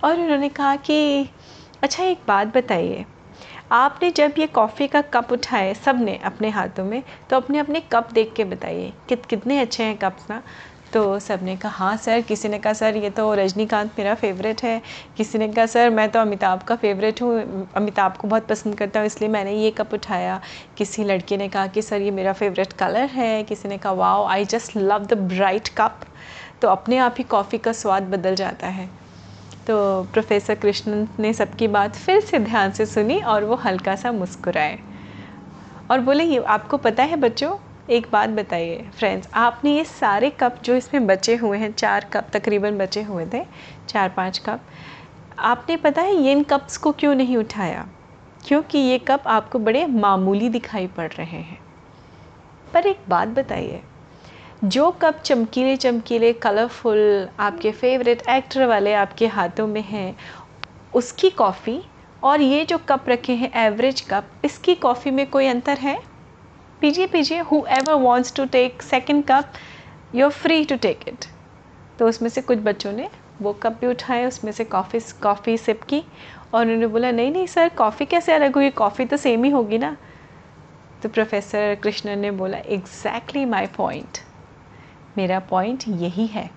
और 0.04 0.20
उन्होंने 0.20 0.48
कहा 0.48 0.76
कि 0.76 1.28
अच्छा 1.82 2.04
एक 2.04 2.18
बात 2.28 2.56
बताइए। 2.56 3.04
आपने 3.72 4.10
जब 4.10 4.34
ये 4.38 4.46
कॉफ़ी 4.46 4.86
का 4.88 5.00
कप 5.00 5.32
उठाए 5.32 5.74
सबने 5.74 6.16
अपने 6.16 6.48
हाथों 6.48 6.84
में 6.84 7.02
तो 7.30 7.36
अपने 7.36 7.58
अपने 7.58 7.80
कप 7.80 8.12
देख 8.12 8.32
के 8.32 8.44
बताइए 8.44 8.92
कित 9.08 9.26
कितने 9.26 9.60
अच्छे 9.60 9.84
हैं 9.84 9.96
कप्स 9.96 10.30
ना? 10.30 10.42
तो 10.92 11.18
सबने 11.18 11.56
कहा 11.56 11.70
हाँ 11.70 11.96
सर, 11.96 12.20
किसी 12.20 12.48
ने 12.48 12.58
कहा, 12.58 12.72
सर, 12.72 12.96
ये 12.96 13.10
तो 13.10 13.32
रजनीकांत 13.34 13.90
मेरा 13.98 14.14
फेवरेट 14.14 14.62
है। 14.62 14.80
किसी 15.16 15.38
ने 15.38 15.48
कहा, 15.48 15.66
सर, 15.66 15.90
मैं 15.90 16.08
तो 16.10 16.20
अमिताभ 16.20 16.62
का 16.62 16.76
फेवरेट 16.76 17.22
हूँ। 17.22 17.68
अमिताभ 17.76 18.16
को 18.16 18.28
बहुत 18.28 18.46
पसंद 18.46 18.74
करता 18.74 19.00
हूँ, 19.00 19.06
इसलिए 19.06 19.30
मैंने 19.30 19.52
ये 19.52 19.70
कप 19.70 19.94
उठाया। 19.94 20.40
किसी 20.78 21.04
लड़के 21.04 21.36
ने 21.36 21.48
कहा 21.48 21.66
कि, 21.66 21.82
सर, 21.82 22.00
ये 22.00 22.10
मेरा 22.10 22.32
फेवरेट 22.32 22.72
कलर 22.72 23.08
है। 23.08 23.42
किसी 23.44 23.68
ने 23.68 23.78
कहा, 23.78 23.92
wow 23.92 24.26
I 24.26 24.44
just 24.44 24.76
love 24.76 25.06
the 25.06 25.18
bright 25.28 25.68
cup 25.68 26.00
तो 26.62 26.68
अपने 26.68 26.98
आप 26.98 27.14
ही 27.18 27.24
कॉफ़ी 27.24 27.58
का 27.58 27.72
स्वाद 27.72 28.02
बदल 28.02 28.34
जाता 28.34 28.66
है। 28.66 28.88
तो 29.66 30.02
प्रोफेसर 30.02 30.54
कृष्णन 30.54 31.08
ने 31.18 31.32
सबकी 31.32 31.68
बात 31.68 31.96
फिर 31.96 32.20
से 32.20 32.38
ध्यान 32.38 32.72
से 32.72 32.86
सुनी 32.86 33.20
और 33.22 33.44
वो 33.44 33.54
हल्का 33.54 33.96
सा 33.96 34.12
मुस्कुराए। 34.12 34.78
और 35.90 36.00
बोले 36.00 36.36
आपको 36.36 36.76
पता 36.76 37.02
है 37.02 37.16
बच्चों 37.16 37.56
एक 37.88 38.06
बात 38.12 38.28
बताइए 38.28 38.88
फ्रेंड्स 38.98 39.28
आपने 39.34 39.72
ये 39.76 39.84
सारे 39.84 40.28
कप 40.30 40.56
जो 40.64 40.74
इसमें 40.74 41.06
बचे 41.06 41.36
हुए 41.36 41.58
हैं, 41.58 41.72
चार 41.72 42.04
कप 42.04 42.26
तकरीबन 42.32 42.78
बचे 42.78 43.02
हुए 43.02 43.26
थे, 43.26 43.44
चार 43.88 44.08
पाँच 44.08 44.38
कप 44.38 44.60
आपने 45.38 45.76
पता 45.76 46.02
है 46.02 46.14
ये 46.16 46.32
इन 46.32 46.42
कप्स 46.42 46.76
को 46.76 46.92
क्यों 46.92 47.14
नहीं 47.14 47.36
उठाया? 47.36 47.86
क्योंकि 48.44 48.78
ये 48.78 48.98
कप 48.98 49.22
आपको 49.26 49.58
बड़े 49.58 49.86
मामूली 49.86 50.48
दिखाई 50.48 50.86
पड़ 50.86 51.10
रहे 51.12 51.38
हैं। 51.38 51.58
पर 52.74 52.86
एक 52.86 53.00
बात 53.08 53.28
बताइए, 53.28 53.80
जो 54.64 54.90
कप 54.90 55.20
चमकीले 55.24 55.76
चमकीले 55.76 56.32
कलरफुल 56.32 57.28
आपके 57.40 57.72
फेवरेट 57.72 58.22
एक्टर 58.28 58.66
वाले 58.66 58.92
आपके 58.94 59.26
हाथों 59.26 59.66
में 59.66 59.82
हैं, 59.82 60.16
उसकी 60.94 61.30
कॉफ़ी 61.30 61.80
और 62.22 62.40
ये 62.40 62.64
जो 62.64 62.78
कप 62.78 63.08
रखे 63.08 63.32
हैं 63.32 63.52
एवरेज 63.66 64.00
कप 64.00 64.30
इसकी 64.44 64.74
कॉफ़ी 64.74 65.10
में 65.10 65.26
कोई 65.26 65.46
अंतर 65.46 65.78
है? 65.78 66.07
पीजिए 66.80 67.06
पीजिए 67.06 67.38
whoever 67.68 67.94
wants 67.94 68.34
to 68.34 68.44
take 68.44 68.82
second 68.82 69.24
cup 69.24 69.52
you 70.14 70.24
are 70.24 70.32
free 70.32 70.64
to 70.64 70.76
take 70.76 71.08
it 71.08 71.24
तो 71.98 72.08
उसमें 72.08 72.28
से 72.28 72.42
कुछ 72.42 72.58
बच्चों 72.58 72.92
ने 72.92 73.08
वो 73.42 73.52
कप 73.52 73.78
भी 73.80 73.86
उठाए, 73.86 74.26
उसमें 74.26 74.50
से 74.52 74.64
कॉफ़ी 74.64 75.00
कॉफ़ी 75.22 75.56
सिप 75.58 75.82
की 75.82 76.02
और 76.54 76.62
उन्होंने 76.62 76.86
बोला, 76.86 77.10
नहीं 77.10 77.30
नहीं 77.32 77.46
सर 77.46 77.68
कॉफ़ी 77.68 78.06
कैसे 78.06 78.32
अलग 78.32 78.54
हुई? 78.54 78.70
कॉफ़ी 78.70 79.04
तो 79.04 79.16
सेम 79.16 79.44
ही 79.44 79.50
होगी 79.50 79.78
ना? 79.78 79.96
तो 81.02 81.08
प्रोफेसर 81.08 81.74
कृष्णन 81.74 82.18
ने 82.18 82.30
बोला 82.30 82.58
एग्जैक्टली 82.58 83.44
माई 83.44 83.66
पॉइंट 83.66 84.18
मेरा 85.16 85.38
पॉइंट 85.40 85.84
यही 85.88 86.26
है. 86.26 86.50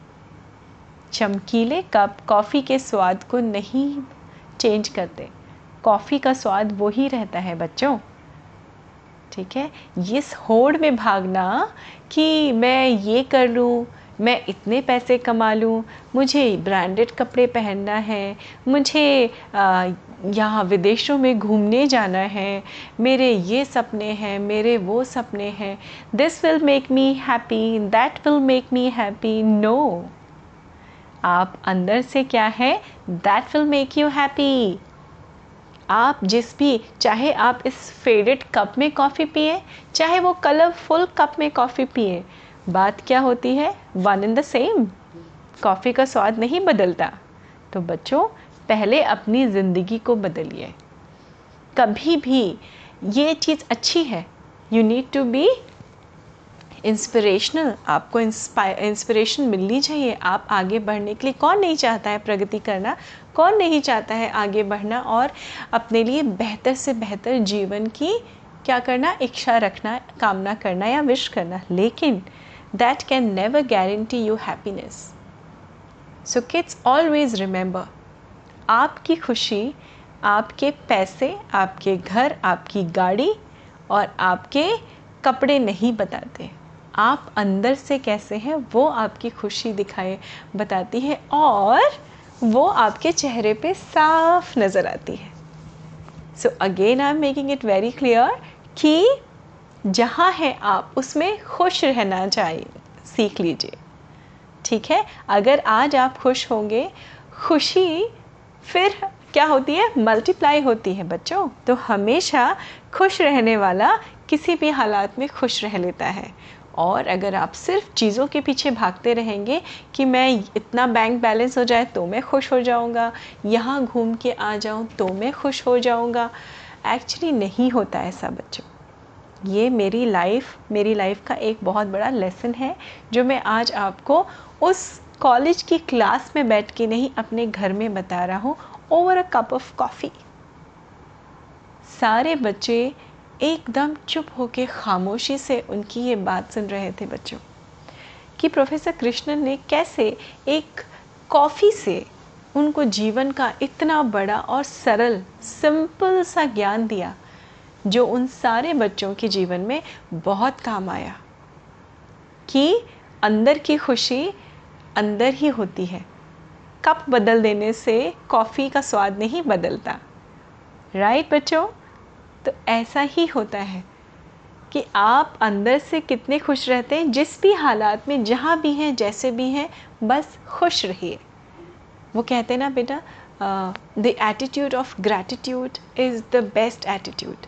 चमकीले 1.13 1.81
कप 1.93 2.17
कॉफ़ी 2.27 2.61
के 2.61 2.79
स्वाद 2.79 3.23
को 3.23 3.39
नहीं 3.39 4.01
चेंज 4.59 4.87
करते. 4.87 5.29
कॉफ़ी 5.83 6.19
का 6.19 6.33
स्वाद 6.33 6.71
वही 6.71 7.07
रहता 7.07 7.39
है, 7.39 7.55
बच्चों. 7.55 7.97
ठीक 9.31 9.55
है? 9.55 9.69
इस 10.13 10.33
होड़ 10.49 10.77
में 10.77 10.95
भागना 10.95 11.67
कि 12.11 12.51
मैं 12.51 12.87
ये 12.87 13.23
कर 13.23 13.47
लूँ, 13.47 13.85
मैं 14.21 14.39
इतने 14.49 14.81
पैसे 14.81 15.17
कमा 15.17 15.53
लूँ, 15.53 15.83
मुझे 16.15 16.57
ब्रांडेड 16.57 17.11
कपड़े 17.11 17.45
पहनना 17.47 17.95
है, 17.95 18.35
मुझे 18.67 19.29
यहाँ 19.55 20.63
विदेशों 20.63 21.17
में 21.17 21.39
घूमने 21.39 21.85
जाना 21.87 22.19
है, 22.19 22.63
मेरे 22.99 23.31
ये 23.31 23.63
सपने 23.65 24.11
हैं, 24.13 24.37
मेरे 24.39 24.77
वो 24.77 25.03
सपने 25.03 25.49
हैं 25.49 25.77
this 26.15 26.43
will 26.45 26.63
make 26.63 26.91
me 26.91 27.13
happy 27.27 27.79
that 27.79 28.27
will 28.27 28.39
make 28.41 28.73
me 28.73 28.89
happy 28.89 29.41
no 29.43 30.05
आप 31.25 31.57
अंदर 31.65 32.01
से 32.01 32.23
क्या 32.23 32.45
है? 32.47 32.73
That 33.09 33.55
will 33.55 33.65
make 33.65 33.97
you 33.97 34.07
happy 34.09 34.79
आप 35.91 36.19
जिस 36.23 36.57
भी, 36.57 36.81
चाहे 37.01 37.31
आप 37.33 37.63
इस 37.65 37.73
फेडेड 38.03 38.43
कप 38.53 38.73
में 38.77 38.91
कॉफ़ी 38.91 39.25
पिए, 39.25 39.61
चाहे 39.95 40.19
वो 40.19 40.33
कलरफुल 40.33 41.05
कप 41.17 41.33
में 41.39 41.49
कॉफ़ी 41.51 41.85
पिए, 41.85 42.23
बात 42.69 43.01
क्या 43.01 43.19
होती 43.19 43.55
है? 43.55 43.73
One 43.95 44.23
in 44.23 44.35
the 44.35 44.41
same 44.41 44.85
coffee 45.63 45.93
का 45.93 46.05
स्वाद 46.05 46.39
नहीं 46.39 46.59
बदलता। 46.59 47.11
तो 47.73 47.81
बच्चों, 47.81 48.23
पहले 48.69 49.01
अपनी 49.01 49.45
ज़िंदगी 49.47 49.97
को 49.99 50.15
बदलिए। 50.15 50.73
कभी 51.77 52.15
भी 52.17 52.57
ये 53.05 53.33
चीज़ 53.33 53.63
अच्छी 53.71 54.03
है। 54.03 54.25
You 54.73 54.83
need 54.83 55.11
to 55.11 55.23
be 55.23 55.47
inspirational 56.85 57.73
आपको 57.87 58.19
इंस्पिरेशन 58.19 59.43
मिलनी 59.43 59.81
चाहिए। 59.81 60.13
आप 60.13 60.47
आगे 60.51 60.79
बढ़ने 60.79 61.13
के 61.15 61.27
लिए 61.27 61.33
कौन 61.33 61.59
नहीं 61.59 61.75
चाहता 61.75 62.09
है 62.09 62.17
प्रगति 62.17 62.59
करना? 62.59 62.95
कौन 63.35 63.57
नहीं 63.57 63.81
चाहता 63.81 64.15
है 64.15 64.29
आगे 64.29 64.63
बढ़ना? 64.63 64.99
और 64.99 65.31
अपने 65.73 66.03
लिए 66.03 66.21
बेहतर 66.23 66.75
से 66.75 66.93
बेहतर 66.93 67.37
जीवन 67.39 67.87
की 67.87 68.13
क्या 68.65 68.79
करना? 68.79 69.17
इच्छा 69.21 69.57
रखना, 69.57 69.99
कामना 70.21 70.53
करना 70.53 70.85
या 70.85 71.01
विश 71.01 71.27
करना। 71.27 71.61
लेकिन 71.71 72.21
that 72.75 73.03
can 73.03 73.33
never 73.33 73.61
guarantee 73.61 74.23
you 74.25 74.35
happiness 74.35 75.13
so 76.25 76.41
kids 76.41 76.77
always 76.85 77.35
remember 77.35 77.85
आपकी 78.69 79.15
खुशी, 79.15 79.73
आपके 80.23 80.71
पैसे, 80.89 81.35
आपके 81.53 81.95
घर, 81.97 82.35
आपकी 82.43 82.83
गाड़ी 82.83 83.33
और 83.91 84.15
आपके 84.19 84.65
कपड़े 85.25 85.59
नहीं 85.59 85.93
बताते 85.93 86.49
आप 86.95 87.33
अंदर 87.37 87.75
से 87.75 87.99
कैसे 87.99 88.35
हैं, 88.35 88.55
वो 88.55 88.87
आपकी 88.87 89.29
खुशी 89.29 89.73
दिखाए, 89.73 90.19
बताती 90.55 90.99
है 90.99 91.21
और 91.31 91.81
वो 92.43 92.67
आपके 92.67 93.11
चेहरे 93.11 93.53
पे 93.53 93.73
साफ़ 93.73 94.59
नज़र 94.59 94.87
आती 94.87 95.15
है। 95.15 95.31
So 96.37 96.49
again 96.61 97.01
I 97.01 97.11
am 97.11 97.17
making 97.17 97.51
it 97.51 97.65
very 97.65 97.91
clear 97.91 98.31
कि 98.77 99.07
जहाँ 99.87 100.31
है 100.31 100.59
आप, 100.61 100.93
उसमें 100.97 101.43
खुश 101.43 101.83
रहना 101.83 102.27
चाहिए। 102.27 102.65
सीख 103.05 103.39
लीजिए। 103.41 103.71
ठीक 104.65 104.91
है? 104.91 105.05
अगर 105.29 105.59
आज 105.59 105.95
आप 105.95 106.17
खुश 106.17 106.51
होंगे, 106.51 106.91
खुशी 107.47 108.07
फिर 108.63 109.11
क्या 109.33 109.45
होती 109.45 109.75
है? 109.75 109.89
मल्टीप्लाई 109.97 110.61
होती 110.61 110.93
है 110.93 111.03
बच्चों। 111.03 111.49
तो 111.67 111.75
हमेशा 111.75 112.55
खुश 112.93 113.21
रहने 113.21 113.57
वाला 113.57 113.97
किसी 114.29 114.55
भी 114.55 114.69
हालात 114.69 115.19
में 115.19 115.29
खुश 115.29 115.63
रह 115.63 115.77
लेता 115.77 116.05
है। 116.05 116.31
और 116.75 117.07
अगर 117.07 117.35
आप 117.35 117.53
सिर्फ़ 117.53 117.93
चीज़ों 117.93 118.27
के 118.27 118.41
पीछे 118.41 118.71
भागते 118.71 119.13
रहेंगे 119.13 119.61
कि 119.95 120.05
मैं 120.05 120.29
इतना 120.57 120.87
बैंक 120.87 121.21
बैलेंस 121.21 121.57
हो 121.57 121.63
जाए 121.63 121.85
तो 121.85 122.05
मैं 122.05 122.21
खुश 122.21 122.51
हो 122.53 122.61
जाऊँगा, 122.61 123.11
यहाँ 123.45 123.83
घूम 123.85 124.13
के 124.15 124.31
आ 124.31 124.55
जाऊँ 124.57 124.87
तो 124.99 125.07
मैं 125.13 125.31
खुश 125.33 125.65
हो 125.67 125.77
जाऊँगा। 125.79 126.29
एक्चुअली 126.87 127.31
नहीं 127.31 127.69
होता 127.71 128.01
ऐसा 128.03 128.29
बच्चों। 128.29 128.65
ये 129.43 129.69
मेरी 129.69 130.05
लाइफ 130.05 130.71
मेरी 130.71 130.93
लाइफ 130.93 131.23
का 131.27 131.35
एक 131.35 131.59
बहुत 131.63 131.87
बड़ा 131.87 132.09
लेसन 132.09 132.53
है, 132.53 132.75
जो 133.13 133.23
मैं 133.23 133.41
आज 133.43 133.71
आपको 133.71 134.25
उस 134.61 135.01
कॉलेज 135.19 135.61
की 135.61 135.77
क्लास 135.79 136.31
में 136.35 136.47
बैठ 136.49 136.71
के 136.71 136.87
नहीं, 136.87 137.09
अपने 137.17 137.45
घर 137.47 137.73
में 137.73 137.93
बता 137.93 138.23
रहा 138.25 138.37
हूँ। 138.37 138.55
Over 138.91 139.17
a 139.17 139.21
cup 139.33 139.53
of 139.53 139.75
coffee 139.75 140.11
सारे 141.91 142.35
बच्चे 142.35 142.93
एकदम 143.41 143.95
चुप 144.09 144.25
होकर 144.37 144.65
खामोशी 144.65 145.37
से 145.37 145.59
उनकी 145.69 146.01
ये 146.01 146.15
बात 146.15 146.51
सुन 146.51 146.63
रहे 146.63 146.91
थे 146.91 147.05
बच्चों, 147.05 147.37
कि 148.39 148.47
प्रोफेसर 148.47 148.91
कृष्णन 148.91 149.39
ने 149.39 149.57
कैसे 149.69 150.17
एक 150.47 150.81
कॉफ़ी 151.29 151.71
से 151.71 152.05
उनको 152.55 152.83
जीवन 152.83 153.31
का 153.31 153.53
इतना 153.61 154.01
बड़ा 154.03 154.39
और 154.39 154.63
सरल, 154.63 155.21
सिंपल 155.41 156.23
सा 156.23 156.45
ज्ञान 156.45 156.87
दिया, 156.87 157.15
जो 157.87 158.05
उन 158.05 158.27
सारे 158.27 158.73
बच्चों 158.73 159.13
के 159.15 159.27
जीवन 159.27 159.61
में 159.61 159.81
बहुत 160.13 160.59
काम 160.59 160.89
आया, 160.89 161.15
कि 162.49 162.83
अंदर 163.23 163.57
की 163.57 163.77
खुशी 163.77 164.33
अंदर 164.97 165.33
ही 165.33 165.47
होती 165.47 165.85
है। 165.85 166.05
कप 166.85 167.05
बदल 167.09 167.41
देने 167.41 167.73
से 167.73 168.13
कॉफ़ी 168.29 168.69
का 168.69 168.81
स्वाद 168.81 169.19
नहीं 169.19 169.41
बदलता। 169.41 169.99
राइट 170.95 171.33
बच्चों? 171.33 171.67
तो 172.45 172.51
ऐसा 172.67 173.01
ही 173.01 173.25
होता 173.25 173.59
है 173.59 173.83
कि 174.71 174.83
आप 174.95 175.33
अंदर 175.41 175.77
से 175.79 175.99
कितने 175.99 176.39
खुश 176.39 176.67
रहते 176.69 176.95
हैं, 176.95 177.11
जिस 177.11 177.41
भी 177.41 177.53
हालात 177.53 178.07
में, 178.07 178.23
जहाँ 178.23 178.59
भी 178.61 178.71
हैं, 178.73 178.95
जैसे 178.95 179.31
भी 179.31 179.49
हैं, 179.49 179.69
बस 180.03 180.37
खुश 180.47 180.85
रहिए। 180.85 181.19
वो 182.15 182.21
कहते 182.21 182.53
हैं 182.53 182.59
ना 182.59 182.69
बेटा 182.69 183.01
the 183.97 184.05
attitude 184.05 184.75
of 184.75 184.95
gratitude 185.01 185.77
is 185.99 186.21
the 186.33 186.43
best 186.55 186.85
attitude 186.85 187.45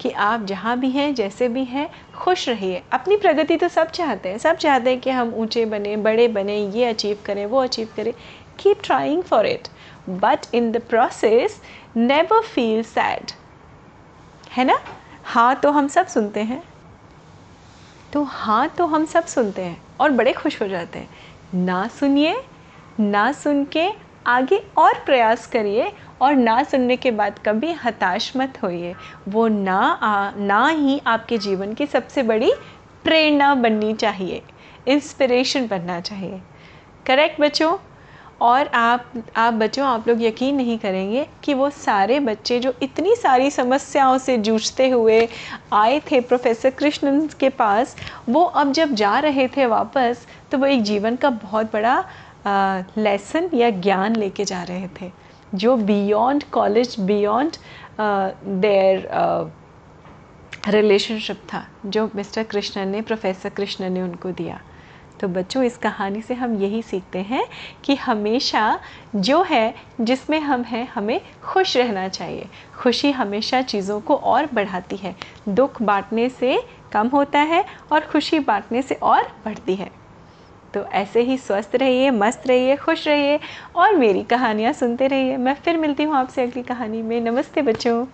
कि 0.00 0.10
आप 0.10 0.44
जहाँ 0.44 0.78
भी 0.78 0.90
हैं, 0.90 1.14
जैसे 1.14 1.48
भी 1.48 1.64
हैं, 1.64 1.88
खुश 2.14 2.48
रहिए। 2.48 2.82
अपनी 2.92 3.16
प्रगति 3.16 3.56
तो 3.56 3.68
सब 3.68 3.90
चाहते 3.90 4.28
हैं, 4.28 4.38
सब 4.38 4.56
चाहते 4.56 4.90
हैं 4.90 5.00
कि 5.00 5.10
हम 5.10 5.34
ऊँचे 5.34 5.64
बने, 5.66 5.96
बड़े 5.96 6.28
बने, 6.28 6.58
ये 6.66 6.84
अचीव 6.84 7.18
करें, 7.26 7.44
वो 7.46 7.62
अचीव 7.62 7.88
करें। 7.96 8.12
Keep 8.58 8.80
trying 8.84 9.22
for 9.22 9.46
it 9.46 9.68
but 10.08 10.54
in 10.54 10.72
the 10.72 10.80
process 10.80 11.60
never 11.96 12.42
feel 12.44 12.82
sad 12.82 13.32
है 14.56 14.64
ना? 14.64 14.78
हाँ 15.24 15.54
तो 15.54 15.70
हम 15.70 15.88
सब 15.88 16.06
सुनते 16.06 16.40
हैं। 16.40 16.62
तो 18.12 18.22
हाँ 18.22 18.68
तो 18.68 18.86
हम 18.86 19.04
सब 19.04 19.26
सुनते 19.26 19.62
हैं 19.62 19.82
और 20.00 20.10
बड़े 20.10 20.32
खुश 20.32 20.62
हो 20.62 20.68
जाते 20.68 20.98
हैं। 20.98 21.08
ना 21.54 21.86
सुनिए 21.88 22.42
ना 23.00 23.32
सुन 23.32 23.64
के 23.64 23.88
आगे 24.26 24.56
और 24.78 24.94
प्रयास 24.94 25.46
करिए 25.46 25.92
और 26.20 26.34
ना 26.34 26.62
सुनने 26.62 26.96
के 26.96 27.10
बाद 27.10 27.38
कभी 27.46 27.72
हताश 27.72 28.32
मत 28.36 28.58
होइए। 28.62 28.94
वो 29.28 29.48
ना 29.48 29.78
आ, 29.78 30.30
ना 30.36 30.68
ही 30.68 31.00
आपके 31.06 31.38
जीवन 31.38 31.72
की 31.74 31.86
सबसे 31.86 32.22
बड़ी 32.22 32.52
प्रेरणा 33.04 33.54
बननी 33.54 33.94
चाहिए 33.94 34.42
इंस्पिरेशन 34.88 35.66
बनना 35.66 36.00
चाहिए। 36.00 36.40
करेक्ट 37.06 37.40
बच्चों? 37.40 37.76
और 38.42 38.66
आप 38.68 39.12
आप 39.36 39.54
बच्चों, 39.54 39.86
आप 39.86 40.08
लोग 40.08 40.22
यकीन 40.22 40.56
नहीं 40.56 40.78
करेंगे 40.78 41.26
कि 41.44 41.54
वो 41.54 41.68
सारे 41.70 42.18
बच्चे 42.20 42.58
जो 42.60 42.72
इतनी 42.82 43.14
सारी 43.16 43.50
समस्याओं 43.50 44.18
से 44.18 44.36
जूझते 44.38 44.88
हुए 44.88 45.28
आए 45.72 46.00
थे 46.10 46.20
प्रोफेसर 46.22 46.70
कृष्णन 46.72 47.26
के 47.40 47.48
पास, 47.50 47.96
वो 48.28 48.42
अब 48.42 48.72
जब 48.72 48.94
जा 48.94 49.18
रहे 49.18 49.46
थे 49.56 49.66
वापस 49.66 50.26
तो 50.50 50.58
वो 50.58 50.66
एक 50.66 50.82
जीवन 50.82 51.16
का 51.16 51.30
बहुत 51.30 51.72
बड़ा 51.72 52.04
लेसन 52.98 53.48
या 53.54 53.70
ज्ञान 53.70 54.16
लेके 54.16 54.44
जा 54.44 54.62
रहे 54.62 54.88
थे, 55.00 55.10
जो 55.54 55.76
beyond 55.76 56.44
college 56.52 56.96
beyond 57.00 57.56
their 58.60 59.08
relationship 60.68 61.40
था, 61.48 61.64
जो 61.86 62.10
मिस्टर 62.16 62.42
कृष्णन 62.42 62.88
ने, 62.88 63.00
प्रोफेसर 63.02 63.48
कृष्णन 63.50 63.92
ने 63.92 64.02
उनको 64.02 64.30
दिया। 64.32 64.60
तो 65.22 65.28
बच्चों, 65.28 65.62
इस 65.62 65.76
कहानी 65.76 66.22
से 66.22 66.34
हम 66.34 66.62
यही 66.62 66.82
सीखते 66.82 67.18
हैं 67.18 67.44
कि 67.84 67.94
हमेशा 67.94 68.80
जो 69.16 69.42
है, 69.42 69.74
जिसमें 70.00 70.40
हम 70.40 70.62
हैं, 70.62 70.88
हमें 70.94 71.20
खुश 71.42 71.76
रहना 71.76 72.08
चाहिए। 72.08 72.46
खुशी 72.78 73.10
हमेशा 73.10 73.62
चीज़ों 73.62 74.00
को 74.00 74.16
और 74.16 74.48
बढ़ाती 74.54 74.96
है। 74.96 75.16
दुख 75.48 75.82
बांटने 75.82 76.28
से 76.28 76.62
कम 76.92 77.08
होता 77.08 77.38
है 77.38 77.64
और 77.92 78.00
खुशी 78.00 78.38
बांटने 78.38 78.82
से 78.82 78.94
और 78.94 79.22
बढ़ती 79.44 79.74
है। 79.74 79.90
तो 80.74 80.84
ऐसे 80.84 81.20
ही 81.20 81.38
स्वस्थ 81.38 81.70
रहिए, 81.74 82.10
मस्त 82.10 82.42
रहिए, 82.46 82.76
खुश 82.76 83.08
रहिए 83.08 83.40
और 83.76 83.96
मेरी 83.96 84.22
कहानियाँ 84.22 84.72
सुनते 84.72 85.06
रहिए। 85.06 85.36
मैं 85.36 85.54
फिर 85.54 85.76
मिलती 85.76 86.02
हूँ 86.02 86.16
आपसे 86.16 86.42
अगली 86.42 86.62
कहानी 86.62 87.02
में। 87.02 87.20
नमस्ते 87.20 87.62
बच्चों। 87.62 88.06